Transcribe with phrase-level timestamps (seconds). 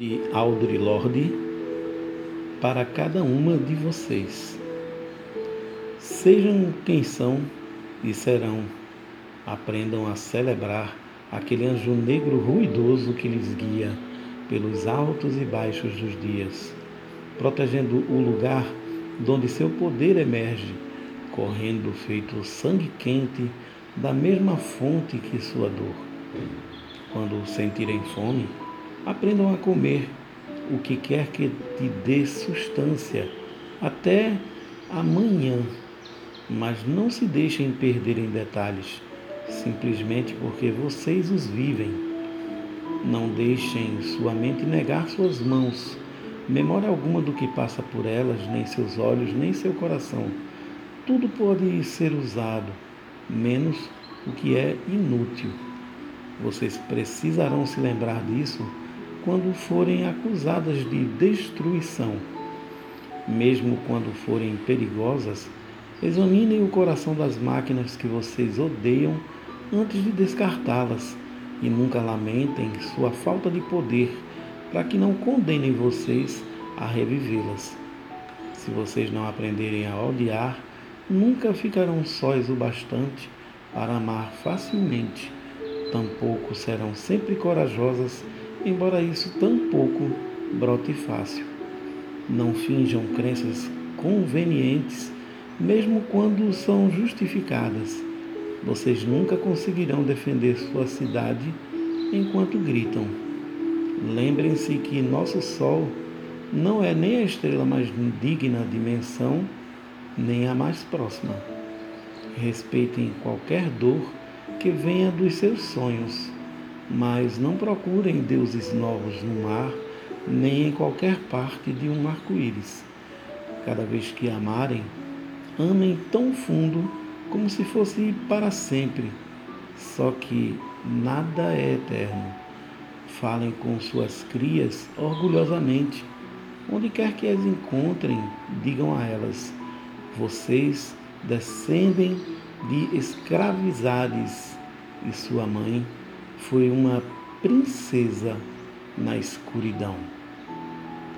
[0.00, 1.30] de Audre Lorde
[2.58, 4.58] para cada uma de vocês.
[5.98, 7.38] Sejam quem são
[8.02, 8.64] e serão.
[9.44, 10.96] Aprendam a celebrar
[11.30, 13.90] aquele anjo negro ruidoso que lhes guia
[14.48, 16.74] pelos altos e baixos dos dias,
[17.36, 18.64] protegendo o lugar
[19.18, 20.72] donde seu poder emerge,
[21.32, 23.50] correndo feito sangue quente
[23.96, 25.94] da mesma fonte que sua dor.
[27.12, 28.48] Quando sentirem fome,
[29.06, 30.08] Aprendam a comer
[30.70, 33.28] o que quer que te dê substância
[33.80, 34.36] até
[34.90, 35.58] amanhã,
[36.48, 39.00] mas não se deixem perder em detalhes,
[39.48, 41.90] simplesmente porque vocês os vivem.
[43.02, 45.96] Não deixem sua mente negar suas mãos,
[46.46, 50.26] memória alguma do que passa por elas, nem seus olhos, nem seu coração.
[51.06, 52.70] Tudo pode ser usado,
[53.30, 53.78] menos
[54.26, 55.50] o que é inútil.
[56.42, 58.62] Vocês precisarão se lembrar disso
[59.24, 62.16] quando forem acusadas de destruição.
[63.28, 65.48] Mesmo quando forem perigosas,
[66.02, 69.14] examinem o coração das máquinas que vocês odeiam
[69.72, 71.16] antes de descartá-las
[71.62, 74.16] e nunca lamentem sua falta de poder
[74.72, 76.42] para que não condenem vocês
[76.76, 77.76] a revivê-las.
[78.54, 80.58] Se vocês não aprenderem a odiar,
[81.08, 83.28] nunca ficarão sós o bastante
[83.72, 85.30] para amar facilmente.
[85.92, 88.24] Tampouco serão sempre corajosas
[88.64, 90.10] embora isso tampouco
[90.52, 91.44] brote fácil.
[92.28, 95.12] Não finjam crenças convenientes,
[95.58, 98.02] mesmo quando são justificadas.
[98.62, 101.52] Vocês nunca conseguirão defender sua cidade
[102.12, 103.06] enquanto gritam.
[104.14, 105.88] Lembrem-se que nosso Sol
[106.52, 107.88] não é nem a estrela mais
[108.20, 109.44] digna de menção,
[110.16, 111.36] nem a mais próxima.
[112.36, 114.00] Respeitem qualquer dor
[114.58, 116.30] que venha dos seus sonhos
[116.90, 119.70] mas não procurem deuses novos no mar,
[120.26, 122.84] nem em qualquer parte de um arco-íris.
[123.64, 124.82] Cada vez que amarem,
[125.58, 126.90] amem tão fundo
[127.30, 129.10] como se fosse para sempre.
[129.76, 132.34] Só que nada é eterno.
[133.06, 136.04] Falem com suas crias orgulhosamente.
[136.72, 138.22] Onde quer que as encontrem,
[138.62, 139.52] digam a elas:
[140.16, 140.94] vocês
[141.24, 142.16] descendem
[142.68, 144.56] de escravizades
[145.06, 145.84] e sua mãe
[146.40, 147.02] foi uma
[147.42, 148.36] princesa
[148.96, 149.96] na escuridão.